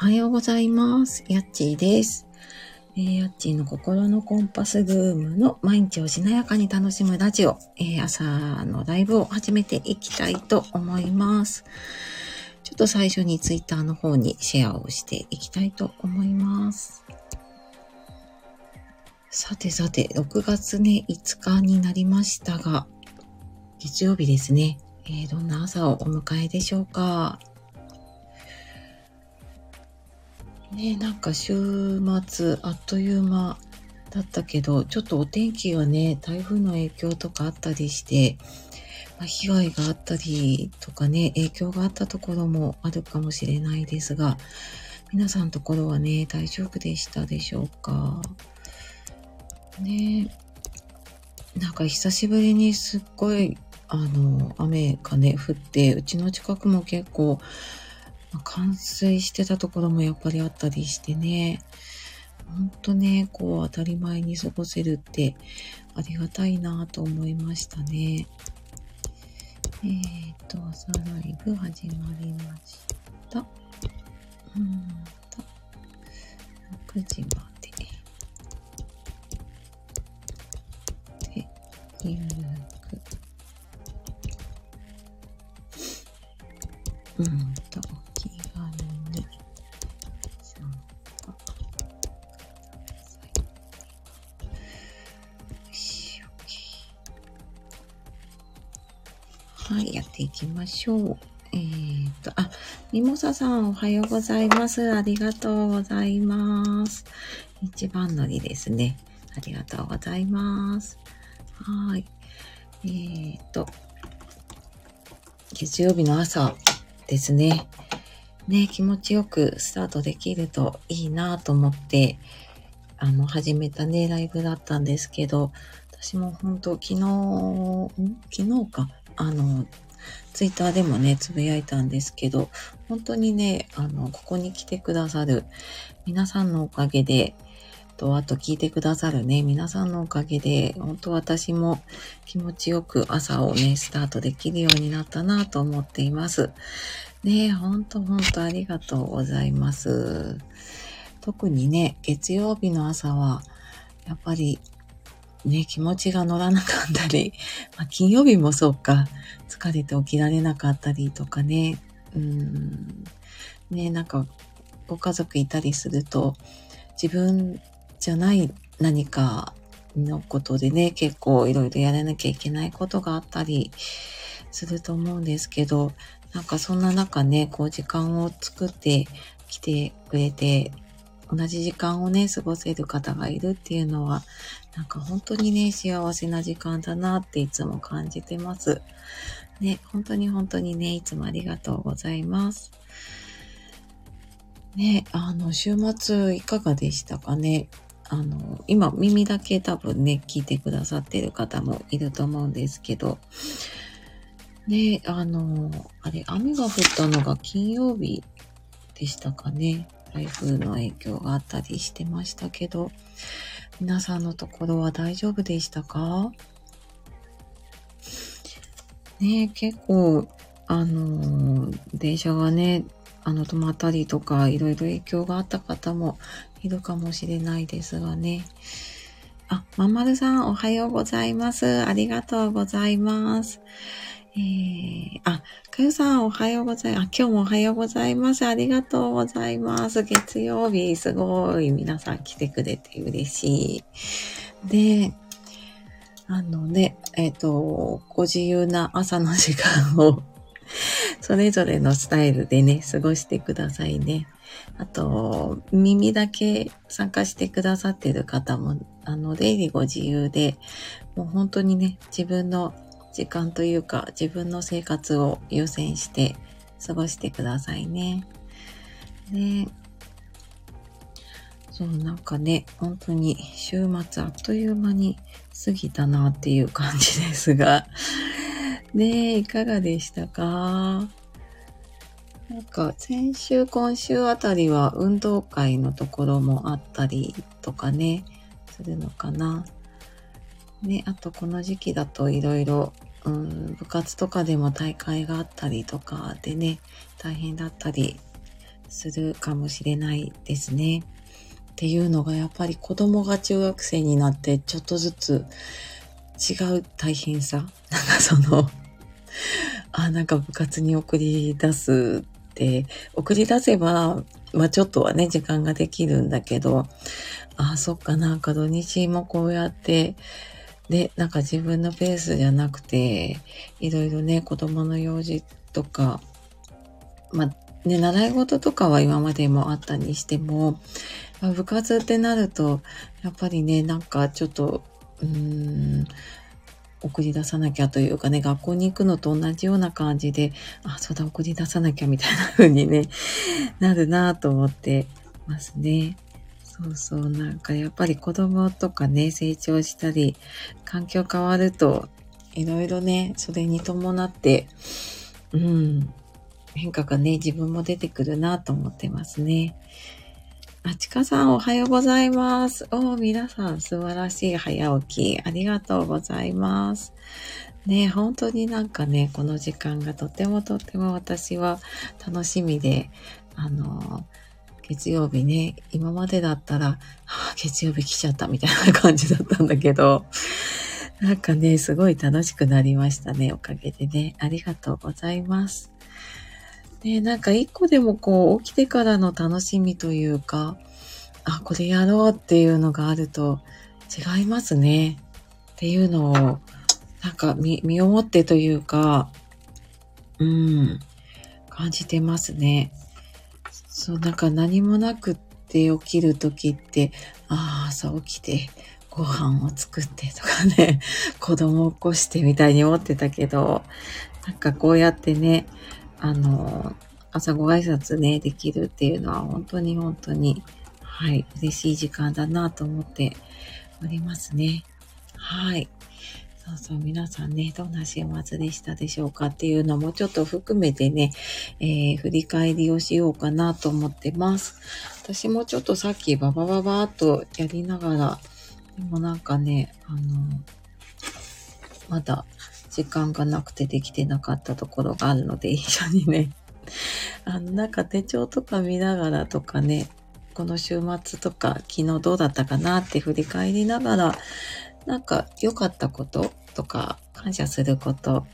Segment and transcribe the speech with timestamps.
[0.00, 1.24] おはようございます。
[1.26, 2.28] やっちーです。
[2.96, 8.22] えー、やっちーの心のコンパスルームの毎日をしなやかに楽しむラジオ、えー、朝
[8.64, 11.64] のライブを始めていきたいと思います。
[12.62, 17.04] ちょっと最初にツイッターの方にシェアをしていきたいと思います。
[19.30, 22.86] さてさて、6月ね、5日になりましたが、
[23.80, 24.78] 月曜日ですね。
[25.06, 27.40] えー、どんな朝をお迎えでしょうか？
[30.72, 33.58] ねなんか週末あっという間
[34.10, 38.38] だったけど、ちょっとお天気がね、台風の影響とかあったりして、
[39.18, 44.38] まあ、被害があったりとかね、影響があったところもあるかもしれないですが、
[45.12, 48.22] 皆さんのところはね、大丈夫でしたでしょうか？
[49.80, 50.34] ね
[51.56, 57.40] なんか久しぶりにすっごい、あの、雨がね、降って、うちの近くも結構、
[58.44, 61.60] 冠水してたところもやっぱりあったりしてね、
[62.46, 65.36] ほんとね、こう当たり前に過ごせるって
[65.94, 68.26] ありがたいなと思いましたね。
[69.84, 72.78] えーと、朝ライブ始まりまし
[73.30, 73.38] た。
[74.56, 74.82] うん
[75.30, 75.42] と、
[76.94, 77.68] 6時まで。
[81.34, 81.48] で、
[82.04, 82.24] ゆる
[87.16, 87.22] く。
[87.22, 87.47] うん
[100.38, 101.16] きましょう。
[101.52, 102.48] えー、っと、あ、
[102.92, 104.94] ミモサさんおはようございます。
[104.94, 107.04] ありがとうございます。
[107.60, 108.96] 一番乗りですね。
[109.36, 110.96] ありがとうございます。
[111.60, 112.04] はい。
[112.84, 113.66] えー、っと、
[115.54, 116.54] 月曜日の朝
[117.08, 117.66] ですね。
[118.46, 122.16] ね、気持ちよくスタートできるといいなと思って、
[122.98, 125.50] あの、始めたね、ライブだったんですけど、
[125.90, 127.90] 私も本当昨日、
[128.30, 129.66] 昨日か、あの、
[130.32, 132.50] ツイッターでもね、つぶやいたんですけど、
[132.88, 135.44] 本当にね、あの、ここに来てくださる
[136.06, 137.34] 皆さんのおかげで、
[137.98, 141.82] と、あと聞いてくださるね、皆さんのおかげで、本当私も
[142.24, 146.50] 気持ちよく朝をね、スタートできるようになったなと思っています。
[147.24, 150.38] ねえ、ほんとほんとありがとうございます。
[151.20, 153.42] 特にね、月曜日の朝は、
[154.06, 154.60] やっぱり、
[155.44, 157.32] ね、気持ちが乗らなかったり、
[157.76, 159.06] まあ、金曜日もそうか、
[159.48, 161.78] 疲れて起きられなかったりとかね、
[162.14, 163.04] うん、
[163.70, 164.26] ね、なんか、
[164.86, 166.34] ご家族いたりすると、
[167.00, 167.60] 自分
[168.00, 169.54] じゃない何か
[169.96, 173.70] のことでね、結構いろいろやらなきゃいけないことがあったり
[174.50, 175.92] すると思うんですけど、
[176.34, 179.06] なんかそんな中ね、こう時間を作って
[179.48, 180.72] きてくれて、
[181.30, 184.22] 同じ時間をね、過ごせる方がいるっていうのは、
[184.78, 188.80] なんか本当にね、幸せな時間だなっていつも感じてます。
[189.58, 192.70] ね、本当に本当にね、いつもありがとうございます。
[194.76, 197.66] ね、あの、週末いかがでしたかね？
[198.08, 203.18] あの、今耳だけ多分ね、聞いてくださってる方もいると思うんですけど、
[204.68, 205.72] ね、あの、
[206.02, 208.22] あれ、雨が降ったのが金曜日
[208.94, 209.88] でしたかね？
[210.14, 212.92] 台風の影響があったりしてましたけど、
[213.80, 216.32] 皆さんのところは大丈夫でしたか？
[219.20, 220.28] ね結構、
[220.66, 222.84] あの、電車がね、
[223.24, 226.18] あの、止まったりとか、いろいろ影響があった方も
[226.62, 228.44] いるかもしれないですがね。
[229.48, 231.84] あ、まんまるさん、おはようございます。
[231.84, 233.60] ありがとうございます。
[234.38, 237.04] えー、あ、かよさん、おはようございます。
[237.06, 238.46] あ、今日もおはようございます。
[238.46, 240.04] ありがとうございます。
[240.04, 243.84] 月曜日、すごい、皆さん来てくれて嬉しい。
[244.68, 245.12] で、
[246.28, 250.22] あのね、えっ、と、ご自由な朝の時間を
[251.20, 254.28] それぞれのスタイルでね、過ごしてくださいね。
[254.76, 260.56] あと、耳だけ参加してくださってる方も、あの、出入りご自由で、
[261.16, 262.72] もう本当にね、自分の
[263.18, 266.36] 時間というか、自分の生活を優先して
[266.86, 268.24] 過ごしてくださいね。
[269.32, 269.66] で、
[271.72, 275.18] そう、なんかね、本当に週末あっという間に
[275.64, 277.88] 過ぎたなっていう感じですが、
[278.94, 281.08] ねえ、いかがでしたか？
[282.48, 288.24] なんか先週、今週あたりは運動会のところもあったりとかね、
[288.70, 289.64] するのかな。
[290.82, 292.92] ね、あとこの時期だといろいろ、
[293.24, 296.80] うん、部活とかでも大会があったりとかでね、
[297.18, 298.18] 大変だったり
[298.88, 301.00] するかもしれないですね。
[301.00, 305.44] っていうのがやっぱり子供が中学生になってちょっとずつ
[306.50, 307.58] 違う大変さ。
[307.58, 307.72] なんか
[308.20, 308.68] その
[309.92, 314.22] あ、なんか部活に送り出すって、送り出せば、
[314.52, 316.86] まあちょっとはね、時間ができるんだけど、
[317.56, 320.16] あ、そっかなんか土日もこうやって、
[320.88, 323.38] で、なんか自分のペースじゃなくて、
[323.80, 325.42] いろいろね、子供の用事
[325.72, 326.20] とか、
[327.32, 330.80] まあね、習い事とかは今までもあったにしても
[331.40, 332.80] ま、部活ってなると、
[333.22, 334.82] やっぱりね、なんかちょっと、
[335.20, 335.28] うー
[336.02, 336.06] ん、
[337.00, 340.52] 送り出さなきゃというかね、学校に行くのと同じような感じで、
[340.82, 343.08] あ、そうだ、送り出さなきゃみたいな風にね、
[343.78, 345.06] なるなと思って
[345.46, 346.16] ますね。
[346.82, 350.36] そうそう、なんかやっぱり子供とかね、成長したり、
[350.84, 352.08] 環境変わると、
[352.54, 354.68] いろいろね、それに伴って、
[355.52, 356.12] うん、
[356.74, 359.74] 変化がね、自分も出てくるなと思ってますね。
[360.84, 362.86] あちかさんおはようございます。
[362.92, 365.40] お皆さん素晴らしい早起き。
[365.44, 367.12] ありがとうございます。
[367.84, 371.80] ね、本当になんかね、この時間がとてもとっても私は
[372.24, 373.10] 楽しみで、
[373.56, 374.24] あの、
[374.88, 380.24] 月曜日ね、今までだったら、はあ、月曜日来ちゃったみたいな感じだったんだけど、
[381.20, 384.34] なんかね、すごい楽しくなりましたね、おかげでね。
[384.38, 385.92] ありがとうございます。
[387.02, 390.78] で、なんか一個でもこう起きてからの楽しみというか、
[391.44, 393.60] あ、これやろうっていうのがあると
[394.36, 395.18] 違いますね。
[395.72, 396.32] っていうのを、
[397.22, 399.30] なんか身身をもってというか、
[400.38, 401.00] うん、
[401.68, 402.92] 感じてますね。
[403.98, 407.10] そう、なんか何もなくって起きるときって、
[407.48, 408.70] ああ、朝起きて
[409.10, 411.00] ご飯を作ってとかね、
[411.40, 413.82] 子供を起こしてみたいに思ってたけど、
[414.46, 415.66] なんかこうやってね、
[416.20, 416.94] あの、
[417.32, 420.62] 朝ご挨拶ね、できるっていうのは本当に本当に、
[421.02, 423.36] はい、嬉しい時間だなと思って
[424.00, 424.84] おりますね。
[425.34, 425.88] はい。
[426.68, 431.32] そうそう、皆さんね、どんな週末でしたでしょうかっていうのもちょっと含めてね、
[431.80, 434.78] えー、振り返りをしようかなと思ってます。
[435.22, 438.38] 私もちょっとさっきババババーっとやりながら、
[438.98, 440.20] でもなんかね、あの、
[442.10, 442.44] まだ
[442.90, 446.50] 時間がなくてできてなかったところがあるので、一緒にね、
[447.46, 450.10] あの、なんか手帳とか見ながらとかね、
[450.52, 454.38] この週末とか昨日どうだったかなって振り返りながら、
[455.08, 458.46] なんか良かったこととか感謝すること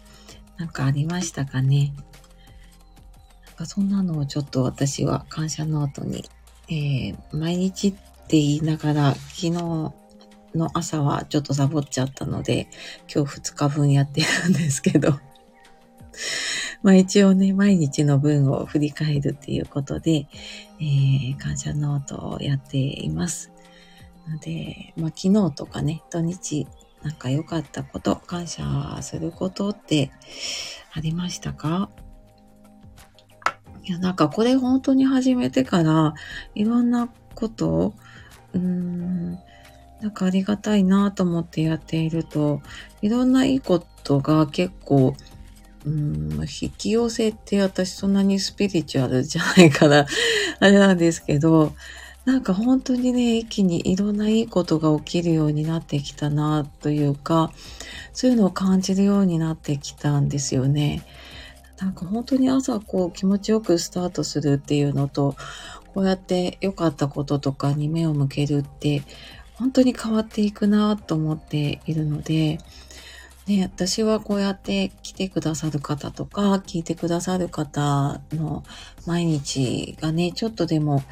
[0.56, 1.92] なんかありましたかね？
[3.44, 6.24] なんかそんなのをちょっと私は感謝ノートに、
[6.68, 7.98] えー、毎日って
[8.30, 9.92] 言いながら昨日の
[10.74, 12.68] 朝はちょっとサボっちゃったので、
[13.12, 15.18] 今日2日分やってるんですけど、
[16.84, 20.28] まあ一応ね、毎日の分を振り返るっていうことで、
[20.78, 23.50] えー、感謝ノートをやっています。
[24.28, 26.66] ので、まあ昨日とかね、土日
[27.02, 30.10] なんか良かったこと、感謝することって
[30.92, 31.90] ありましたか？
[33.82, 36.14] いや、なんかこれ本当に始めてから、
[36.54, 37.94] いろんなことを、
[38.54, 39.32] うーん、
[40.00, 42.62] なんかありがたいなと思ってやっていると、
[43.02, 45.14] いろんないいことが結構、
[45.84, 50.06] うん、引き寄せって私そんなにスピリチュアルじゃないから、
[50.60, 51.74] あれなんですけど、
[52.24, 57.52] なんか本当にね、一気にいろんないいことが起きるようになってきたなというか、
[58.14, 61.02] そういうのを感じるようになってきたんですよね。
[61.78, 65.36] なんか本当に朝こう気持ちよくスタートするっていうのと、
[65.92, 69.02] こうやって良かったこととかに目を向けるって
[69.54, 72.58] 本当に変わっていくなと思っているので、
[73.46, 78.64] ね、私はこうやって来てくださる方とか、聞いてくださる方の
[79.06, 81.02] 毎日がね、ちょっとでも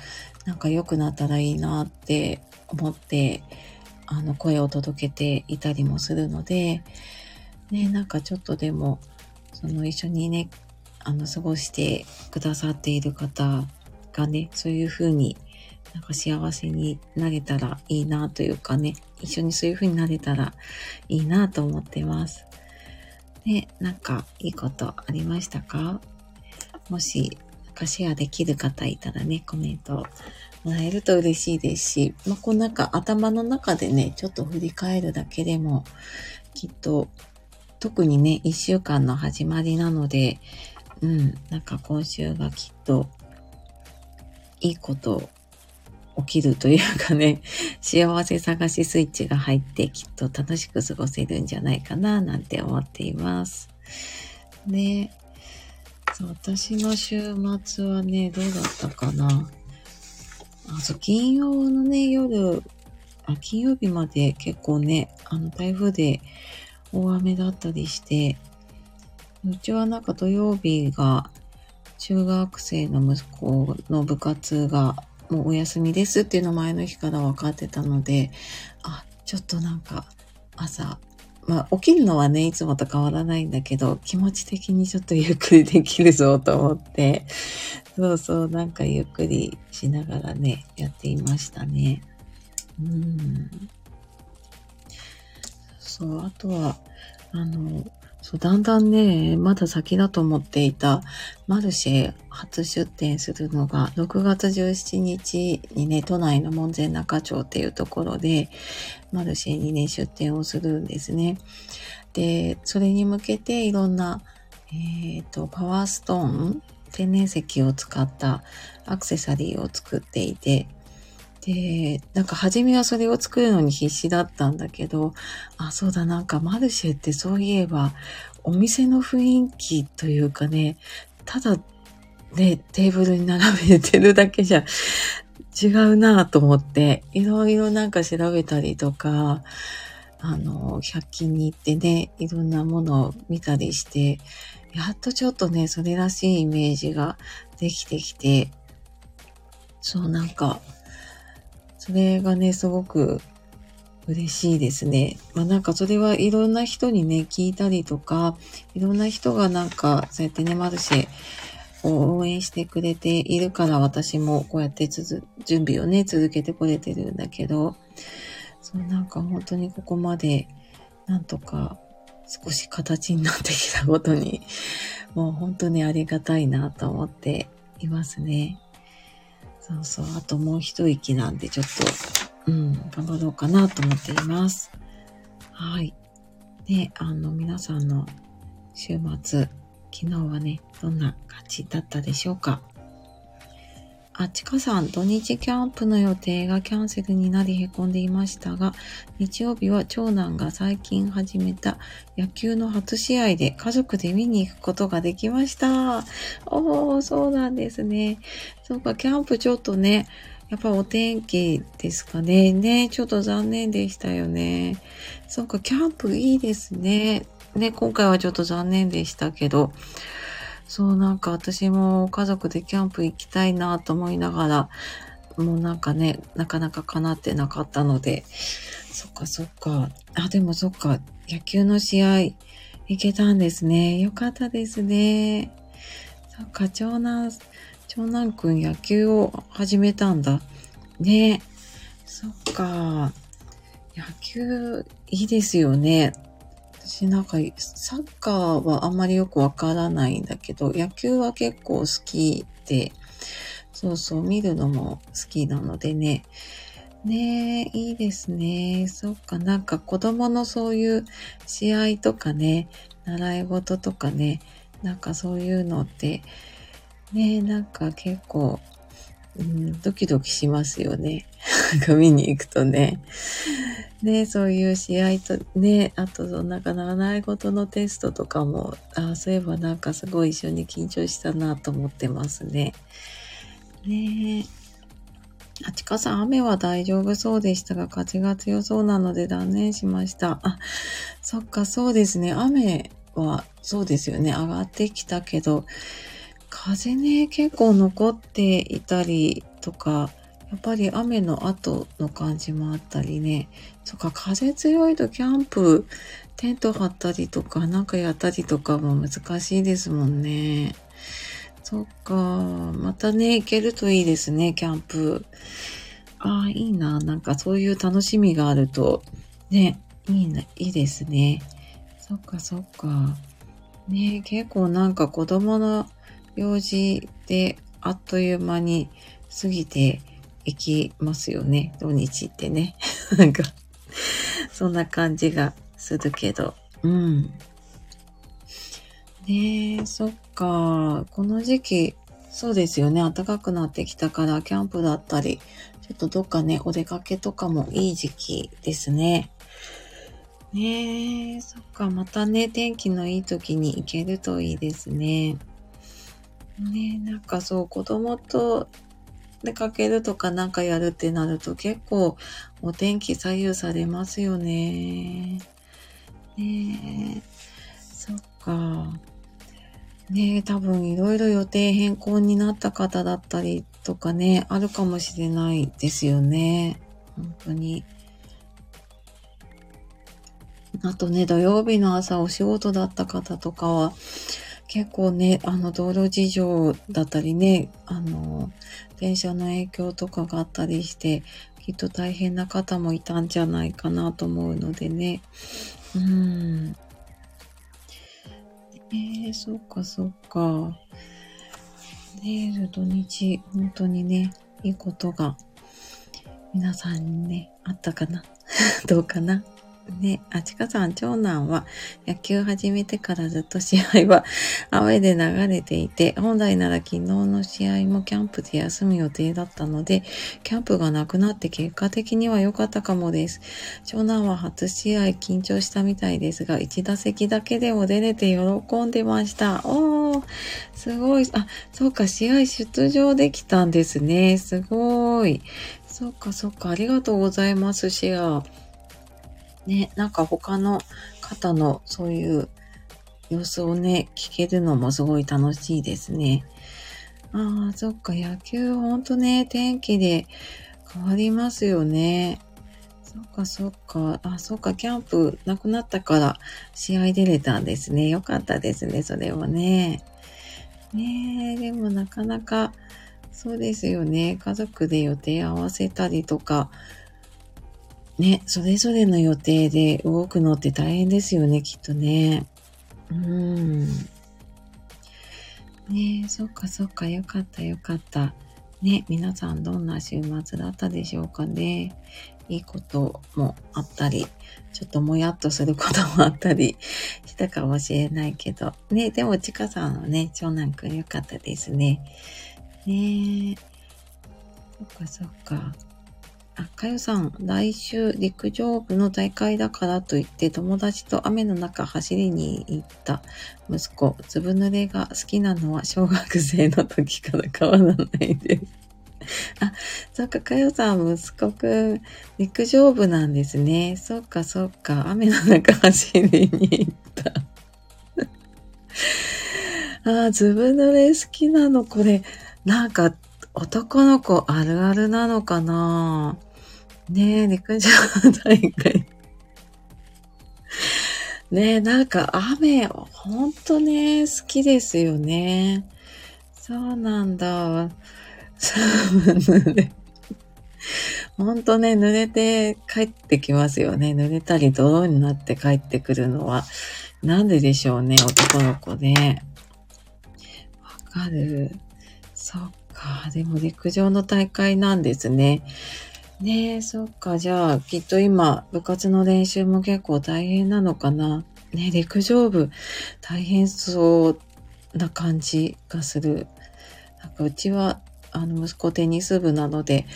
[0.44, 3.42] なんか良くなったらいいなって思って、
[4.06, 6.82] あの、声を届けていたりもするので、
[7.70, 8.98] ね、なんかちょっとでも、
[9.52, 10.50] その一緒にね、
[10.98, 13.66] あの、過ごしてくださっている方
[14.12, 15.36] がね、そういうふうに
[15.94, 20.52] なんか幸せになれたらいいなというかね、一緒にそういう風になれたら
[21.08, 22.46] いいなと思ってます。
[23.46, 26.00] で、なんかいいことありましたか？
[26.88, 27.38] もし、
[27.72, 30.06] かシェアできる方いたらね、コメント
[30.64, 35.84] もらえると嬉しいですし、まあ、こうなんか頭の中でね、ちょっと振り返るだけでも、
[36.54, 37.08] きっと、
[37.80, 40.38] 特にね、一週間の始まりなので、
[41.00, 43.08] うん、なんか今週がきっと、
[44.60, 45.28] いいこと
[46.18, 47.40] 起きるというかね、
[47.80, 53.68] 幸せ探しスイッチが入ってきっと楽しく過ごせるんじゃないかななんて思っています。
[54.66, 55.21] で、そう、
[56.28, 59.50] 私の週末はね、どうだったかな。
[60.68, 62.62] あ、そう、金曜のね、夜、
[63.26, 66.20] あ、金曜日まで結構ね、あの、台風で
[66.92, 68.36] 大雨だったりして、
[69.44, 71.30] うちはなんか土曜日が
[71.98, 74.96] 中学生の息子の部活が
[75.30, 78.30] もうお休みですっていうの前の日から分かってたので、
[78.82, 80.04] あ、ちょっとなんか
[80.56, 80.98] 朝、
[81.46, 87.26] まあ起きるのはね、いつもと変わらないんだけど、気持ち的にちょっとゆっくりできるぞと思って、
[87.96, 92.02] そうそう、なんかゆっくりしながらね、やっていましたね。
[92.80, 93.50] うん。
[95.78, 96.76] そう、あとは、
[97.32, 97.84] あの、
[98.22, 101.02] そう、だんだんね、まだ先だと思っていた
[101.48, 108.48] マルシェ初出店するのが6月17日にね、都内の門前仲町っていうところで
[109.12, 111.36] マルシェにね、出店をするんですね。
[112.12, 114.22] で、それに向けていろんな、
[114.72, 116.62] えっ、ー、と、パワーストーン、
[116.92, 118.44] 天然石を使った
[118.86, 120.68] アクセサリーを作っていて、
[121.42, 125.12] で、なんか初めはそれを作るのに必死だったんだけど、
[125.56, 127.92] あ、そうだ、なんかマルシェってそういえば、
[128.44, 130.76] お店の雰囲気というかね、
[131.24, 131.56] ただ
[132.34, 134.64] ね、テーブルに並べてるだけじゃ
[135.60, 139.42] 違うなぁと思って、いろいろなんか調べたりとか、
[140.20, 144.20] あの、100均に行ってね、いろんなものを見たりして、
[144.72, 147.18] やっとちょっとね、それらしいイメージが
[147.58, 148.50] できてきて、
[149.80, 150.60] そうなんか、
[151.84, 153.20] それがね、すごく
[154.06, 155.18] 嬉しいですね。
[155.34, 158.36] まあなんかそれはいろんな人にね、聞いたりとか、
[158.72, 161.08] いろんな人がなんか、そうやってね、マルシェ
[161.82, 167.74] を応援してくれているから私もこうやってつ準備をね、続けてこれてるんだけど、
[168.60, 170.46] そうなんか本当にここまで
[171.08, 171.78] なんとか
[172.28, 174.40] 少し形になってきたことに、
[175.16, 177.48] もう本当にありがたいなと思って
[177.80, 178.60] いますね。
[179.62, 180.06] そうそう。
[180.16, 181.66] あともう一息なんで、ちょっ
[182.44, 184.70] と、うん、頑張ろうかなと思っています。
[185.52, 185.94] はい。
[186.66, 188.06] で、あの、皆さんの
[188.74, 189.50] 週末、昨
[189.92, 192.62] 日はね、どんな感じだったでしょうか？
[194.14, 198.74] あ、ちかさん、土日キャンプの予定がキャンセルになりへこんでいましたが、
[199.18, 201.78] 日曜日は長男が最近始めた
[202.18, 206.04] 野球の初試合で家族で見に行くことができました。
[206.44, 208.18] おー、そうなんですね。
[208.64, 210.06] そうか、キャンプちょっとね、
[210.50, 212.52] やっぱお天気ですかね。
[212.52, 214.76] ね、ちょっと残念でしたよね。
[215.26, 217.24] そうか、キャンプいいですね。
[217.54, 219.72] ね、今回はちょっと残念でしたけど、
[220.74, 224.68] そう、なんか私も家族でキャンプ行きたいなと思いながら、
[225.36, 228.24] もうなんかね、なかなか叶ってなかったので、
[228.90, 229.90] そっかそっか。
[230.14, 230.98] あ、でもそっか、
[231.28, 233.98] 野球の試合行けたんですね。
[233.98, 235.54] よかったですね。
[236.34, 237.30] そっか、長男、
[237.86, 240.40] 長男くん野球を始めたんだ。
[240.98, 241.42] ね
[242.06, 243.12] そっか。
[243.94, 246.14] 野球いいですよね。
[246.84, 252.90] 私なんかサッカーはあんまりよくわからないんだけど、野球は結構好きで、
[253.72, 256.24] そうそう、見るのも好きなのでね。
[257.04, 258.88] ねえ、いいですね。
[258.88, 261.04] そっか、なんか子供のそういう
[261.46, 262.68] 試合とかね、
[263.04, 264.40] 習い事とかね、
[264.82, 266.22] なんかそういうのって、
[267.12, 268.58] ねえ、なんか結構、
[269.38, 271.26] うん、ドキドキしますよね。
[271.88, 273.00] 見に行くとね。
[274.02, 282.74] ね、そういう試合と、ね、あと、なんか習い事のテストとかも、あそういえばなんかすごい一緒に緊張したなと思ってますね。
[283.86, 284.62] ねえ
[285.64, 290.40] あちかさん、雨は大丈夫そうでしたが、風が強そうなので断念しました。
[290.42, 290.58] あ、
[291.20, 292.32] そっか、そうですね。
[292.32, 294.32] 雨は、そうですよね。
[294.32, 295.64] 上がってきたけど、
[296.54, 300.10] 風ね、結構残っていたりとか、
[300.50, 303.48] やっぱり雨の後の感じもあったりね。
[303.84, 305.86] そっか、風強いとキャンプ、
[306.36, 310.74] テント張ったりとか、なんかやったりとかも難しいですもんね。
[311.62, 315.24] そっか、またね、行けるといいですね、キャンプ。
[316.18, 316.98] ああ、いいな。
[317.00, 319.02] なんかそういう楽しみがあると、
[319.50, 321.42] ね、いいな、いいですね。
[321.98, 323.16] そっか、そっか。
[323.88, 325.88] ね、結構なんか子供の
[326.36, 328.88] 用事であっという間に
[329.40, 330.00] 過ぎて
[330.44, 331.74] 行きますよね。
[331.80, 332.76] 土日ってね。
[333.16, 333.42] なんか、
[334.52, 336.54] そんな感じがするけど。
[336.82, 337.22] うん。
[339.26, 341.06] ねえ、そっか。
[341.10, 341.94] この時期、
[342.30, 343.00] そうですよね。
[343.00, 349.30] 暖かくなってきたから、キャンプだったり、ちょっとどっかね、お出かけとかもいい時期ですね。
[350.52, 351.88] ねえ、そっか。
[351.88, 355.36] またね、天気のいい時に行けるといいですね。
[356.58, 358.68] ねなんかそう、子供と
[359.42, 362.16] 出かけるとかなんかやるってなると結構
[362.60, 365.40] お天気左右されますよね。
[366.36, 367.22] ねえ、
[367.78, 368.92] そっか。
[370.10, 376.80] ねえ、多分いろいろ予定変更になった方だったりとかね、あるかもしれないですよね。
[377.16, 377.84] 本当に。
[380.84, 383.92] あとね、土曜日の朝お仕事だった方とかは、
[384.72, 388.50] 結構ね、あの、道路事情だったりね、あの、
[388.98, 391.22] 電車の影響とかがあったりして、
[391.60, 395.20] きっと大変な方もいたんじゃないかなと思うのでね。
[395.94, 396.74] うん。
[398.94, 400.74] えー、そっかそっか。
[402.22, 405.36] ねえ、土日、本当にね、いいことが、
[406.54, 408.24] 皆さんにね、あったかな
[408.88, 409.44] どうかな
[409.90, 411.66] ね、あちかさん、長男は
[412.06, 414.24] 野球始めてからずっと試合は
[414.70, 420.04] 雨で流れていて、本来なら昨日の試合もキャンプで休む予定だったので、
[420.44, 423.40] キャンプがなくなって結果的には良かったかもです。
[423.84, 429.62] 長男は初試合緊張したみたいですが、1打席だけでも出れて喜んでました。
[429.64, 430.24] おー、
[430.74, 431.28] すごい。
[431.32, 434.38] あ、そうか、試合出場できたんですね。
[434.38, 435.42] すごい。
[435.88, 438.71] そっかそっか、ありがとうございます、シェア。
[439.66, 440.80] ね、なんか他の
[441.20, 442.48] 方のそういう
[443.30, 446.44] 様子をね、聞けるのもすごい楽しいですね。
[447.32, 450.26] ああ、そっか、野球ほんとね、天気で
[450.92, 452.40] 変わりますよね。
[453.02, 454.20] そっか、そっか。
[454.22, 456.38] あ、そっか、キャンプなくなったから
[456.74, 458.08] 試合出れたんですね。
[458.08, 460.02] よかったですね、それはね。
[460.92, 462.72] ねえ、でもなかなか、
[463.30, 464.36] そうですよね。
[464.36, 466.70] 家族で予定合わせたりとか、
[468.22, 472.46] ね、それぞれの予定で動くのって大変ですよね、きっとね。
[473.10, 473.88] うん。
[475.88, 478.32] ねそっかそっか、よかったよかった。
[478.80, 481.96] ね、皆さんどんな週末だったでしょうかね。
[482.48, 484.28] いいこともあったり、
[484.72, 486.76] ちょっともやっとすることもあったり
[487.26, 488.72] したかもしれないけど。
[488.92, 492.00] ね、でもちかさんのね、長男くんよかったですね。
[492.86, 493.56] ね
[494.78, 495.74] そっかそっか。
[496.54, 503.22] あ、かよさん、来週陸上部の大会だからといって友達と雨の中走りに行った
[503.70, 508.62] 息子、ずぶ濡れが好きなのは小学生の時から変わらないです。
[509.60, 509.72] あ、
[510.12, 512.02] そっか、かよさん、息子くん、
[512.36, 513.96] 陸上部なんですね。
[513.96, 517.32] そっか、そっか、雨の中走りに行った。
[520.26, 522.22] あ、ずぶ濡れ好きなの、これ、
[522.64, 523.14] なんか、
[523.54, 526.36] 男の子あるあるなのかな？
[527.08, 527.90] ねえ、陸上
[528.44, 529.06] 大会。
[531.50, 535.84] ねえ、なんか雨、ほんとね、好きですよね。
[536.54, 537.90] そうなんだ。
[541.36, 544.12] ほんとね、濡れて帰ってきますよね。
[544.12, 546.64] 濡れたり泥になって帰ってくるのは。
[547.22, 549.44] なんででしょうね、男の子ね。
[550.82, 550.90] わ
[551.24, 551.76] かる。
[552.34, 552.70] そっ
[553.02, 553.30] か。
[553.30, 555.62] でも陸上の大会なんですね。
[556.40, 557.38] ねえ、そっか。
[557.38, 561.44] じゃあ、きっと今、部活の練習も結構大変なのかな。
[561.72, 562.70] ね陸上部、
[563.20, 564.38] 大変そう
[564.94, 566.46] な感じがする。
[567.22, 570.06] なんかうちは、あの、息子テニス部なので、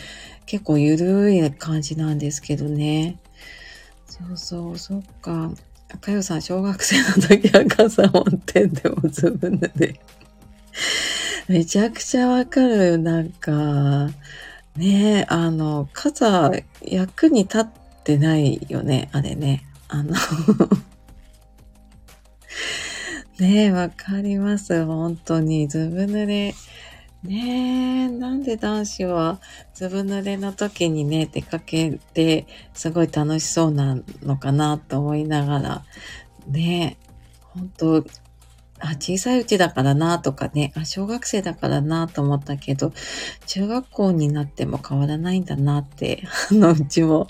[0.45, 3.19] 結構ゆるい感じなんですけどね。
[4.05, 5.51] そうそう、そっか。
[6.01, 9.99] かよさん、小学生の時は傘持ってんでもずぶぬで。
[11.47, 14.09] めちゃくちゃわかる、なんか。
[14.75, 17.67] ね、あの、傘、役に立っ
[18.03, 19.63] てないよね、あれね。
[19.87, 20.13] あの
[23.39, 24.85] ねえ、わかります。
[24.85, 25.69] 本当に。
[25.69, 26.53] ずぶ濡れ。
[27.23, 29.39] ねえ、なんで男子は
[29.73, 35.85] ずぶ濡れの時にね、出かけて、すごい楽しそうなのかなと思いながら、
[36.47, 37.07] ねえ、
[37.41, 38.05] 本当
[38.79, 42.93] あ、小さいうちだからなとかね、あ、小学生だからなと思ったけど、
[43.45, 47.27] 中学校になっても変わらないんだなって、 あの、うちも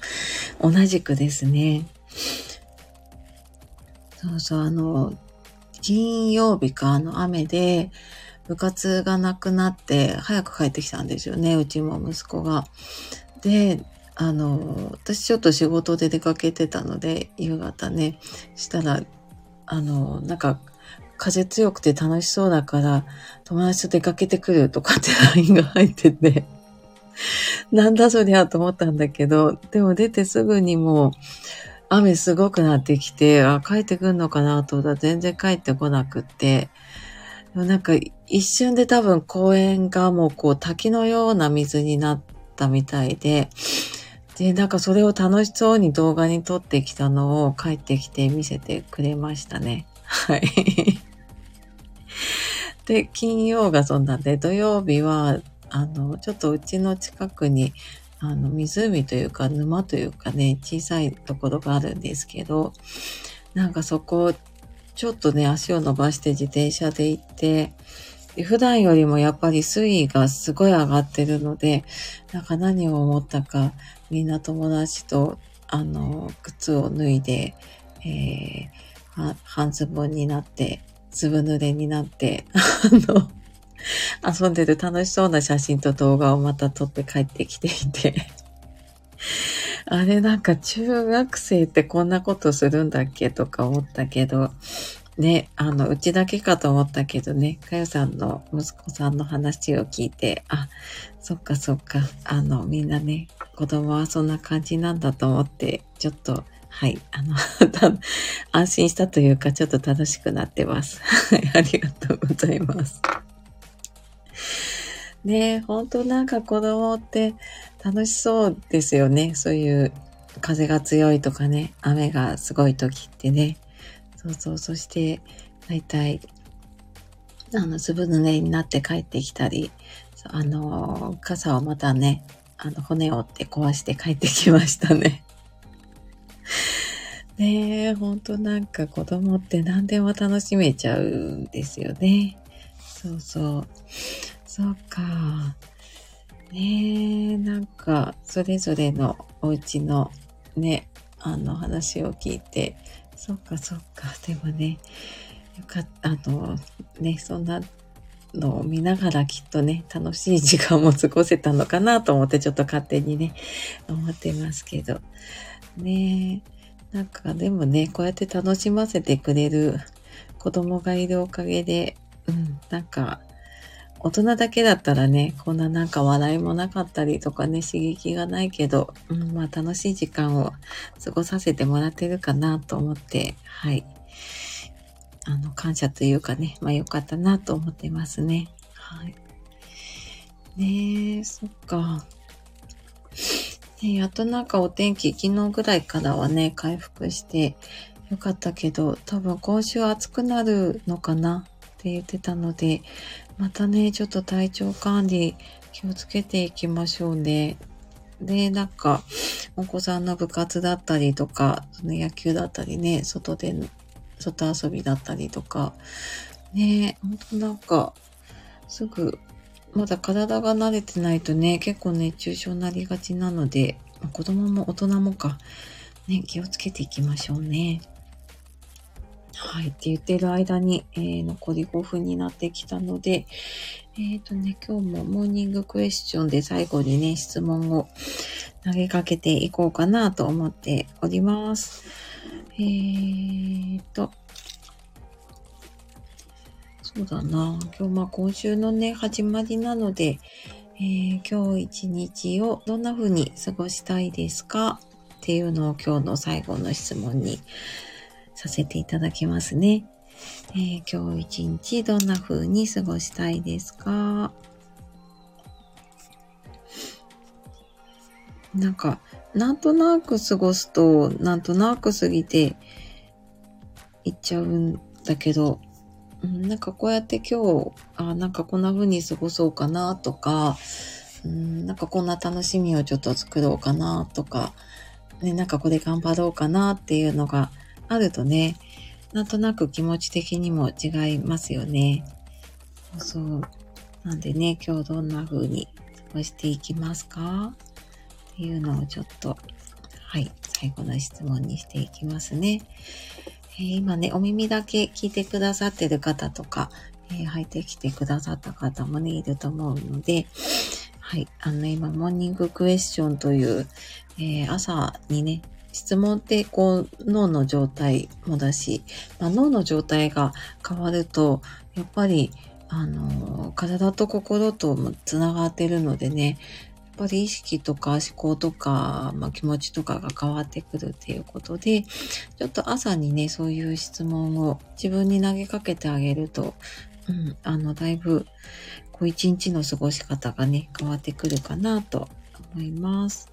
[0.62, 1.86] 同じくですね。
[4.18, 5.14] そうそう、あの、
[5.82, 7.92] 金曜日か、あの雨で、
[8.48, 12.66] 部活がなくなって早く帰ってきたんですよね、うちも息子が。
[13.42, 13.84] で、
[14.16, 18.20] あの、私ちょっと仕事で出かけてたので、夕方ね、
[18.56, 19.02] したら、
[19.66, 20.60] あの、なんか、
[21.18, 23.06] 風強くて楽しそうだから、
[23.44, 26.46] 友達と出かけてくるとかって LINE が入ってて、
[27.72, 31.12] なんだそりゃと思ったんだけど、でも出てすぐにもう、
[31.90, 36.70] 雨すごくなってきて、あ、帰ってくんのかなと思ったら全然帰ってこなくって、
[37.56, 37.94] なんか
[38.28, 42.22] 一瞬で多分公園がもうこう滝のような水になっ
[42.56, 43.50] たみたいで、
[44.38, 49.88] で、なんかそれを楽しそうに動画に撮ってきたのを帰ってきて見せてくれましたね。
[50.04, 50.44] はい。
[52.88, 57.74] で、金曜がそんなんで、土曜日は、あの、ちょっとうちの近くに、
[58.20, 62.74] あの、湖というか沼というかね、小さいところがあるんですけど、
[63.54, 64.34] なんかそこ、
[64.96, 67.74] ちょっとね、足を伸ばして自転車で行って、
[68.44, 71.84] 普段よりもやっぱり水位がすごい上がってるので、
[72.32, 73.74] なんか何を思ったか、
[74.10, 77.54] みんな友達と、あの、靴を脱いで、
[78.06, 80.82] えー、半ズボンになって、
[81.18, 83.30] ずぶ濡れになって、あの、
[84.24, 88.28] 遊んでる楽しそうな写真と動画をまた撮って帰ってきていて。
[89.90, 94.52] あれなんか中学生ってこんなことするんだっけとか思ったけど、
[95.18, 100.68] ね、あの、うちだけかと思ったけどね、かよさんの息子さんの話を聞いて、あ、
[101.20, 106.44] そっかそっか、あの、みんなね、子供はそんな感じなんだと思って、ちょっと、
[106.80, 107.36] はい、あの、
[108.54, 111.02] 安心したというか、ちょっと楽しくなってます。
[111.02, 113.02] はい、 ありがとうございます。
[115.26, 117.34] ねえ、ほんとなんか子供って
[117.84, 119.34] 楽しそうですよね。
[119.34, 119.92] そういう
[120.40, 123.58] 風が強いとかね、雨がすごい時ってね。
[124.16, 125.20] そうそう、そして、
[125.68, 126.22] だいたい、
[127.56, 129.72] あの、ずぶ濡れになって帰ってきたり、
[130.26, 132.24] あの、傘をまたね、
[132.60, 135.24] あの、骨折って壊して帰ってきましたね。
[137.38, 142.38] ねえ、ほんとなんか子供って何でも楽しめちゃうんですよね。
[142.80, 143.68] そうそう。
[144.46, 145.56] そうか。
[146.52, 150.12] ねえ、なんか、それぞれのお家の
[150.56, 152.78] ね、あの話を聞いて、
[153.16, 154.08] そっかそっか。
[154.26, 154.80] でもね、
[155.58, 156.58] よかった、あの、
[157.00, 157.62] ね、そんな
[158.34, 163.34] のを見ながらきっとね、楽しい時間も過ごせたのかなと思って、ちょっと勝手にね、
[163.88, 165.02] 思ってますけど。
[165.78, 166.42] ね
[166.92, 169.80] なんかでもね、こうやって楽しませてくれる
[170.38, 171.96] 子供がいるおかげで、
[172.28, 173.20] うん、なんか、
[174.00, 180.54] 大人だけだったらね、こんななんか笑いもなかったりとかね、刺激がないけど、うん、まあ楽しい時間を
[181.04, 183.84] 過ごさせてもらってるかなと思って、はい。
[185.26, 188.48] あの、感謝というかね、まあ良かったなと思ってますね。
[188.74, 189.16] はい。
[190.56, 192.06] ねえ、そっか。
[193.82, 197.56] ね、やっとなんかお天気、昨日ぐらいからはね、回復して
[198.10, 202.82] よかったけど、多分今週暑くなるのかなって言ってたので、
[203.38, 205.36] またね、ちょっと体調管理
[205.72, 207.58] 気をつけていきましょうね。
[208.20, 209.04] で、なんか、
[209.56, 213.54] お子さんの部活だったりとか、その野球だったりね、外で、
[214.18, 215.74] 外遊びだったりとか、
[216.54, 217.94] ね、ほんとなんか、
[218.68, 219.20] すぐ
[219.78, 225.38] まだ体が慣れてないとね、結構熱中症になりがちなので、ま子供も大人もか、
[226.08, 227.82] ね、気をつけていきましょうね。
[229.36, 229.68] はい。
[229.68, 233.28] って言ってる間に、えー、残り5分になってきたので、
[234.00, 237.88] えっ、ー、とね、今日もモーニングクエスチョンで最後にね、質問を
[238.66, 241.84] 投げかけていこうかなと思っております。
[242.56, 244.12] えーと、
[246.98, 247.60] そうだな。
[247.78, 250.18] 今日まあ今週のね、始まりなので、
[250.78, 254.80] えー、今日一日をどんな風に過ごしたいですか？
[255.18, 257.40] っていうのを今日の最後の質問に
[258.34, 259.86] させていただきますね。
[260.56, 264.32] えー、今日一日どんな風に過ごしたいですか？
[268.56, 269.00] なんか、
[269.36, 272.56] なんとなく過ごすと、なんとなく過ぎて
[274.04, 275.60] いっちゃうんだけど、
[276.24, 280.58] うん、なんかこうやって今日、あなんかこんな風に過ごそうかなとか、
[281.24, 284.54] うん、なんかこんな楽しみをちょっと作ろうかなとか、
[285.22, 287.52] ね、なんかこれ頑張ろうかなっていうのが
[287.88, 288.56] あるとね、
[289.14, 292.04] なんとなく気持ち的にも違いますよね。
[292.98, 293.42] そう。
[294.04, 295.68] なんでね、今日どんな風に
[296.14, 297.54] 過ごしていきますか？
[298.34, 299.38] っていうのをちょっと、
[300.08, 302.62] はい、最後の質問にしていきますね。
[303.60, 306.70] え、今ね、お耳だけ聞いてくださってる方とか、
[307.10, 310.28] えー、入ってきてくださった方もね、いると思うので、
[311.00, 313.68] はい、あの、今、モーニングクエスチョンという、
[314.20, 315.42] えー、朝にね、
[315.72, 318.84] 質問ってこう脳の状態もだし、
[319.20, 320.34] まあ、脳の状態が
[320.68, 321.42] 変わると、
[321.76, 322.32] やっぱり、
[322.70, 326.38] あの、体と心ともつながってるのでね、
[326.98, 336.56] ぱり意識とか思考とか、まあ、気持ちとかが変わってくるっていうことで、ちょっと朝にね、そういう質問を自分に投げかけてあげると、
[337.08, 338.26] うん、あの、だいぶ、
[338.92, 342.10] こう一日の過ごし方がね、変わってくるかなと
[342.56, 343.30] 思います。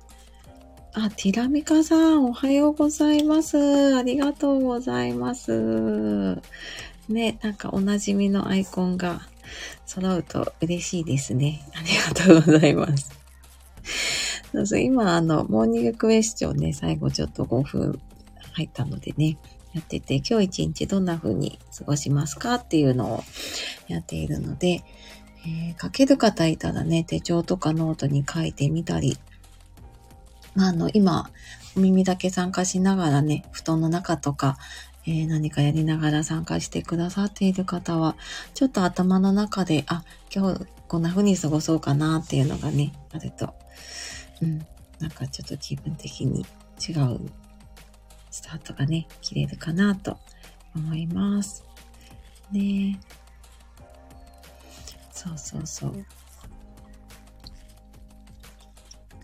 [0.92, 3.96] あ、ティラミカさん、おはようございます。
[3.96, 6.40] ありがとうございます。
[7.08, 9.22] ね、なんかおなじみのアイコンが
[9.86, 11.66] 揃うと嬉しいですね。
[11.74, 13.23] ありがとうございます。
[14.54, 18.00] そうそう今、あの、モーニングクエスチョンね、最後ちょっと5分
[18.52, 19.36] 入ったのでね、
[19.72, 23.24] やってて、今日一日どんな風に過ごしますかっていうのを
[23.88, 24.84] やっているので、
[25.44, 29.18] えー、書ける方いたらね、手帳とかノートに書いてみたり、
[30.54, 31.30] まあ、あの、今、
[31.76, 34.56] お耳だけ参加しながらね、布団の中とか、
[35.04, 38.14] えー、何かやりながら参加してくださっている方は、
[38.54, 43.52] ちょっと頭の中で、あ、今日こんな風に過ごそうかなっていうのがね、あると、
[44.44, 44.66] うん、
[45.00, 46.44] なんかちょっと気分的に
[46.86, 47.20] 違う
[48.30, 50.18] スタートがね、切れるかなと
[50.74, 51.64] 思います。
[52.50, 53.00] ね
[55.12, 56.06] そうそうそう。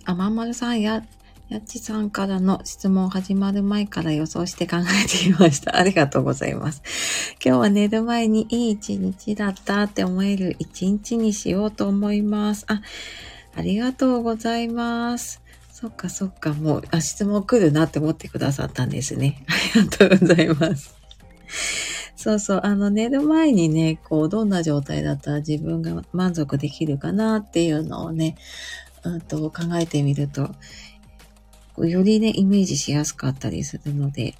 [0.04, 1.04] あ、まんまるさんや、
[1.48, 5.74] やっちさんからの質問始まる前から予想して考えていました。
[5.78, 6.82] ありがとうございます。
[7.44, 12.64] 今日は寝る前にいい一日だったって思える一日にしようと思います。
[12.68, 12.80] あ、
[13.54, 15.42] ありがとうございます。
[15.72, 19.44] そっかそっか、もう、あ、質問来るなって思ってくださったんですね。
[19.74, 20.94] ありがとうございます。
[22.16, 28.36] そうそう、あの、寝る前にね、こう、どんな状態だったら自分が満足できるかなっていうのをね、
[29.04, 30.54] うんと考えてみると、
[31.78, 34.34] よりね、イメージしやすかったりするので、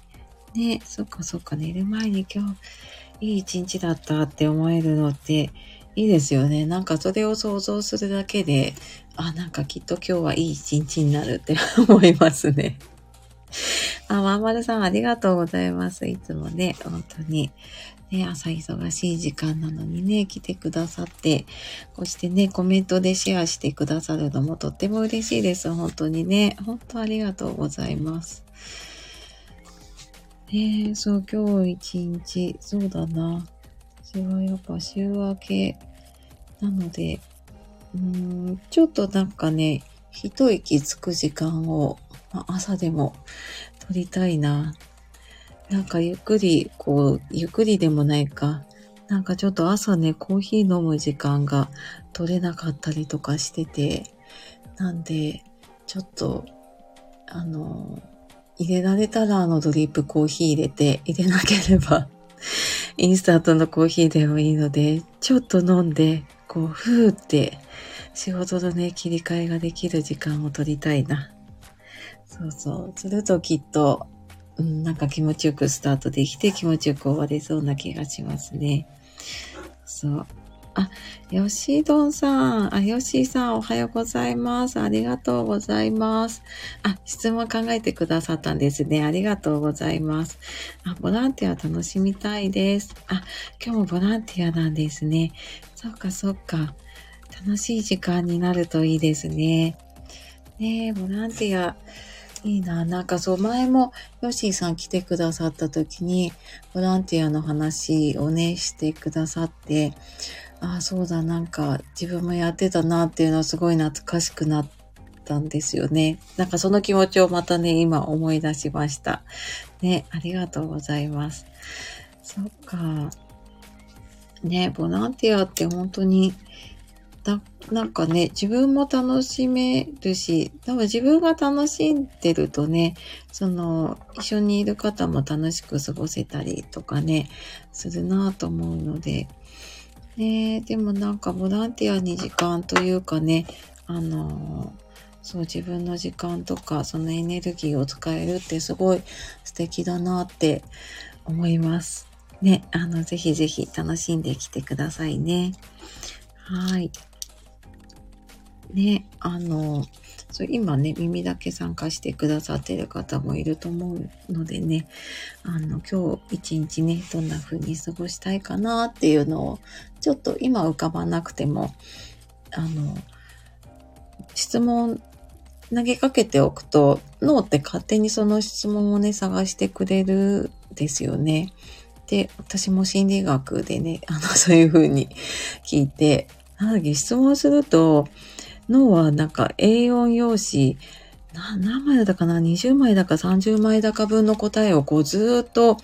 [0.53, 2.55] ね、そっかそっか、寝る前に今
[3.19, 5.51] 日、いい一日だったって思えるのって、
[5.95, 6.65] いいですよね。
[6.65, 8.73] なんかそれを想像するだけで、
[9.15, 11.55] あ、なんかきっと今日はいい一日になるって
[11.87, 12.77] 思いますね。
[14.07, 16.07] あ、まんまるさんありがとうございます。
[16.07, 17.51] いつもね、本当に。
[18.11, 21.45] ね、朝忙しい時間なのにね、来てくださって、
[21.93, 25.73] こうしてね、コメントでシェアしてくださるのもとっても嬉しいです。
[25.73, 26.57] 本当にね。
[26.65, 28.43] 本当ありがとうございます。
[30.51, 33.45] ねそう、今日一日、そうだな。
[34.13, 35.77] 私はやっぱ週明け
[36.59, 37.21] なので、
[37.95, 38.01] うー
[38.51, 41.97] ん、ちょっとなんかね、一息つく時間を、
[42.33, 43.15] まあ、朝でも
[43.87, 44.73] 取りたいな。
[45.69, 48.63] なんかゆっくり、こう、ゆっくりでもないか。
[49.07, 51.69] なんかちょっと朝ね、コーヒー飲む時間が
[52.11, 54.03] 取れなかったりとかしてて、
[54.75, 55.41] なんで、
[55.87, 56.45] ちょっと、
[57.27, 57.97] あの、
[58.57, 62.09] 入れられたらあのドリップコーヒー入れて、入れなければ、
[62.97, 67.57] インスタントのコーヒーでもいいので、ちょっと飲んで、こう、ふーって
[68.13, 71.31] 仕事のね、切り替えができる時間を取りたいな。
[72.25, 72.99] そうそう。
[72.99, 74.07] するときっと、
[74.57, 78.87] うん、なんか気持ちよくスタートできて気持ちよく終われそうな気がしますね。
[79.85, 80.27] そう。
[80.73, 80.89] あ、
[81.31, 82.75] ヨシドンさん。
[82.75, 84.79] あ、ヨシさん、おはようございます。
[84.79, 86.43] ありがとうございます。
[86.83, 89.03] あ、質問考えてくださったんですね。
[89.03, 90.39] ありがとうございます。
[90.85, 92.95] あ、ボランティア楽しみたいです。
[93.07, 93.23] あ、
[93.63, 95.33] 今日もボランティアなんですね。
[95.75, 96.73] そっかそっか。
[97.45, 99.77] 楽しい時間になるといいですね。
[100.57, 101.75] ねえ、ボランティア。
[102.43, 102.85] いいな。
[102.85, 106.31] なんかそう、前もヨシーさん来てくださった時に、
[106.73, 109.93] ボランティアの話をね、してくださって、
[110.61, 114.69] ああ、そうだ、なんか自分もやってたなっていうのはすごい懐かしくなっ
[115.25, 116.19] たんですよね。
[116.37, 119.23] なんかその気持ちをまたね、今思い出しました。
[119.81, 121.45] ね、ありがとうございます。
[122.23, 123.09] そっか。
[124.43, 126.33] ね、ボランティアって本当に
[127.23, 127.39] だ、
[127.71, 132.95] なんかね、自分も楽しめるし、多分自分が楽しんでるとね、
[133.31, 137.29] その、一緒にいる方も楽しく過ごせたりとかね、
[137.71, 139.27] するなと思うので、
[140.17, 143.45] ね、でもなんかボランティアに時間というかね、
[143.87, 144.73] あの
[145.21, 149.01] そう自分の時間とかそのエネルギーを使えるってすごい
[149.43, 150.63] 素敵だなって
[151.25, 152.07] 思います。
[152.41, 155.53] ね、あの、ぜひぜひ楽しんできてくださいね。
[156.35, 156.91] はい。
[158.73, 159.85] ね、あの、
[160.31, 164.87] そう今ね、耳だけ参加してくださってる方もいると思うのでね、
[165.43, 169.59] あの、今日一日ね、どんな風に過ごしたいかなっていうのを、
[169.99, 171.73] ちょっと今浮かばなくても、
[172.51, 172.97] あの、
[174.33, 175.01] 質問
[175.73, 181.53] 投げかけておくと、脳って勝手にその質問をね、探してくれるですよね。
[182.07, 185.09] で、私も心理学でね、あの、そういう風に
[185.65, 188.07] 聞いて、なんだっけ、質問すると、
[188.71, 190.77] 脳はなんか A4 用紙
[191.33, 195.77] 何枚だかな ?20 枚だか30枚だか分の答えをこうずっと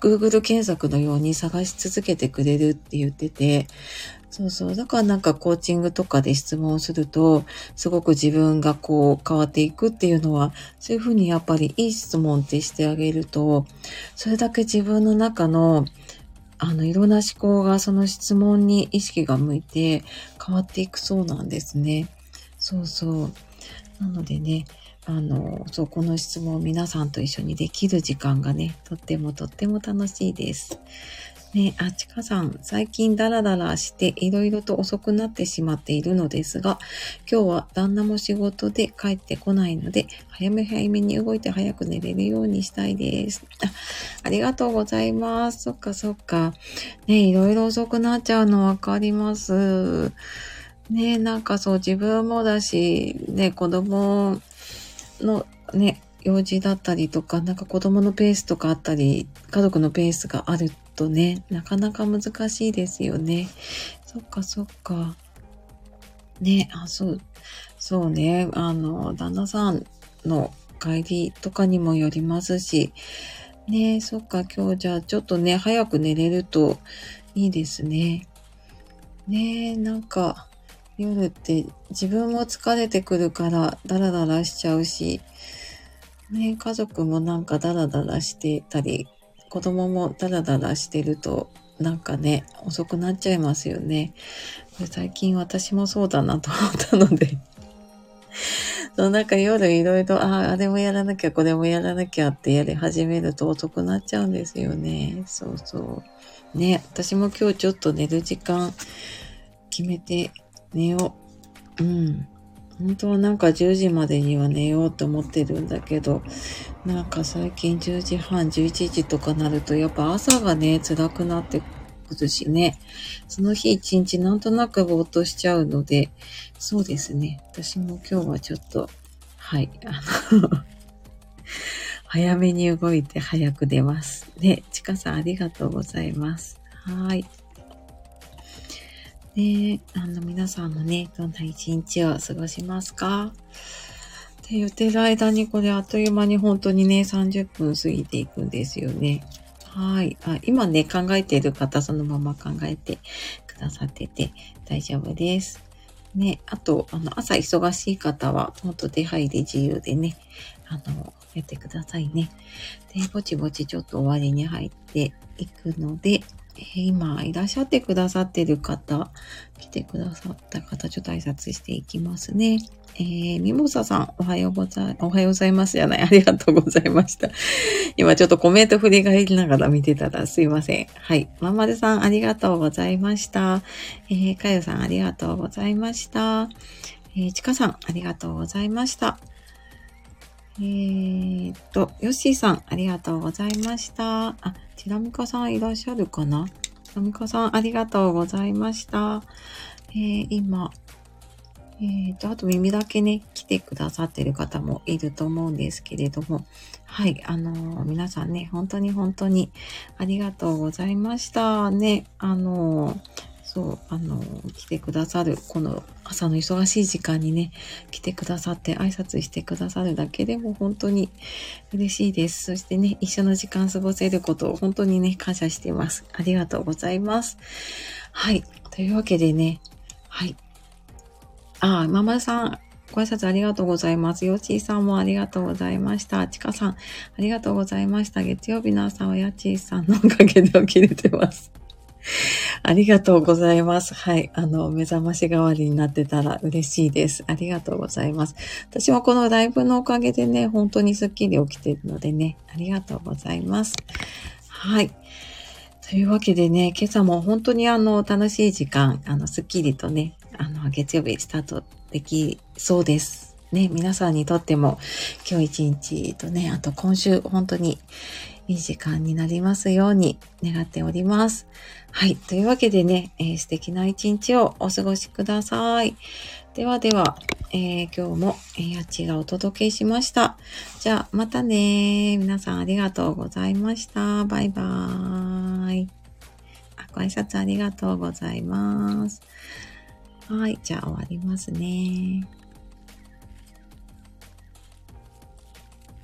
[0.00, 3.66] Google 検索のように探し続けてくれるって言ってて、
[4.30, 4.74] そうそう。
[4.74, 7.44] だからなんかコーチングとかで質問すると、
[7.76, 13.66] すごく自分がこう変わっていくっていうのは、そういうふうにやっぱりいい質問ってしてあげると、
[14.16, 15.84] それだけ自分の中の
[16.58, 20.02] あの、いろんな思考がその質問に意識が向いて
[20.44, 22.08] 変わっていくそうなんですね。
[22.64, 23.30] そうそう。
[24.00, 24.64] なのでね、
[25.04, 30.80] あの、そう、この質問を皆さんと一緒にできる時間がね、とってもとっても楽しいです。
[31.52, 36.78] ねあ、ちかさん、最近ダラダラしていろいろと遅くなってしまっているのですが、
[37.30, 43.44] 今日は旦那も仕事で帰ってこないので、早め早めに動いて早く寝れるようにしたいです。
[43.62, 43.70] あ
[44.22, 45.64] ありがとうございます。
[45.64, 46.54] そっかそっか。
[47.06, 50.12] ねいろいろ遅くなっちゃうのわかります。
[50.90, 54.40] ねなんかそう自分もだし、ね、子供
[55.20, 63.48] のね、用事だったりとか、なんか子供のペースとかあったり、家族のペースがあるとね、なかなか難しいですよね。
[64.06, 65.16] そっかそっか。
[66.40, 67.20] ね、あ、そう、
[67.78, 69.84] そうね、あの、旦那さん
[70.24, 72.92] の帰りとかにもよりますし、
[73.68, 76.78] ね、そっか、今日じゃあちょっとね、早く寝れると
[77.34, 78.26] いいですね。
[79.28, 80.48] ねなんか、
[80.96, 85.20] 夜って自分も疲れてくるからダラダラしちゃうし、
[86.30, 89.08] ね、家族もなんかダラダラしてたり、
[89.50, 94.14] 子供もダラダラしてると、なんかね、遅くなっちゃいますよね。
[94.76, 97.38] これ最近私もそうだなと思ったので
[98.96, 105.24] そうなんか夜いろいろ、ああ、あれもやらなきゃ、これもやらなきゃってやり始めると遅くなっちゃうんですよね。
[105.26, 106.02] そうそ
[106.54, 106.58] う。
[106.58, 108.72] ね、私も今日ちょっと寝る時間
[109.70, 110.30] 決めて
[110.74, 111.16] 寝よ
[111.78, 111.82] う。
[111.82, 112.28] うん。
[112.78, 116.22] 本当はなんか10時までには寝ようと思ってるんだけど、
[116.84, 121.62] なんか最近10時半、11時とかなるとやっぱ朝がね、辛くなって
[122.08, 122.78] くるしね。
[123.28, 126.10] その日一日なんとなくぼーっとしちゃうので、
[126.58, 127.40] そうですね。
[127.52, 128.90] 私も今日はちょっと、
[129.36, 130.00] はい、あ
[130.34, 130.48] の
[132.06, 134.30] 早めに動いて早く出ます。
[134.38, 136.60] で、ちかさんありがとうございます。
[136.84, 137.24] はい。
[139.36, 143.32] ねあの、皆さんもね、どんな一日を過ごしますか？
[144.42, 149.24] って言ってる間にこれあっという間に本当にね、30分過ぎていくんですよね。
[149.64, 150.16] はい。
[150.24, 152.98] あ今ね、考えている方、そのまま考えて
[153.46, 154.32] くださってて
[154.66, 155.64] 大丈夫です。
[156.14, 160.16] ね、あと、あの、朝忙しい方は、もっと出入り自由でね、
[160.68, 162.30] あの、やってくださいね。
[162.94, 166.20] で、ぼちぼちちょっと終わりに入っていくので、
[166.76, 169.10] 今いらっしゃってくださってる方、
[169.58, 172.58] 来てくださった方、ちょっと挨拶していきますね。
[172.96, 176.02] えー、ミモサさん、おはようござい、おはようございますじゃない。
[176.04, 177.28] ありがとうございました。
[177.96, 180.86] 今ちょっとコメント振り返りながら 見てたらすいません。
[180.94, 181.28] はい。
[181.40, 183.62] まんまるさん、ありがとうございました。
[184.08, 186.48] えー、かよさん、ありがとうございました。
[187.16, 189.18] えー、ちかさん、ありがとうございました。
[190.58, 194.28] えー、っと、ヨッシーさん、ありがとうございました。
[194.40, 196.46] あ、ちらみかさんいらっしゃるかな？
[196.82, 199.22] ちなみかさん、ありがとうございました。
[199.90, 200.70] えー、今、
[201.80, 206.46] えー、と、あと耳だけね、来てくださってる方もいると思うんですけれども、
[206.84, 209.50] はい、あのー、皆さんね、本当に本当に
[209.98, 211.70] ありがとうございました。
[211.70, 212.98] ね、あのー、
[213.54, 214.20] そう、あの、
[214.52, 217.52] 来てくださる、この朝の忙しい時間にね、
[217.92, 221.08] 来てくださって挨拶してくださるだけでも本当に
[221.72, 222.46] 嬉しいです。
[222.46, 226.04] そしてね、一緒の時間過ごせることを本当にね、感謝しています。
[226.12, 227.38] ありがとうございます。
[228.10, 228.42] はい。
[228.72, 229.60] というわけでね、
[230.08, 230.34] はい。
[231.60, 232.58] ああ、ママさん、
[232.90, 234.26] ご挨拶ありがとうございます。
[234.26, 236.26] ヨッチーさんもありがとうございました。
[236.26, 236.76] ちかさん、あ
[237.18, 238.24] りがとうございました。
[238.24, 241.52] 月曜日の朝はヤッチーさんのおかげで起きれてます。
[242.66, 243.92] ありがとうございます。
[243.92, 244.30] はい。
[244.32, 247.22] あの、目覚まし代わりになってたら嬉しいです。
[247.26, 248.34] ありがとうございます。
[248.70, 253.74] 私もこのライブのおかげでね、本当にスッキリ起きてるのでね、ありがとうございます。
[254.48, 254.90] はい。
[255.86, 263.36] というわけでね、今朝も本当にあの、楽しい時間、あの、スッキリとね、あの、月曜日スタートできそうです。
[263.52, 264.78] ね、皆さんにとっても
[265.30, 267.78] 今日一日とね、あと今週本当に
[268.46, 271.46] いい時間になりますように願っております。
[271.90, 272.16] はい。
[272.16, 275.96] というわけでね、えー、素敵な一日をお過ごしください。
[276.54, 277.16] ではでは、
[277.52, 280.36] えー、今日も、えー、やちがお届けしました。
[280.80, 284.24] じゃあ、またね皆さんありがとうございました。
[284.24, 285.88] バイバーイ。
[286.76, 289.22] あ、ご挨拶ありがとうございます。
[290.28, 290.58] はい。
[290.62, 292.26] じゃあ終わりますね。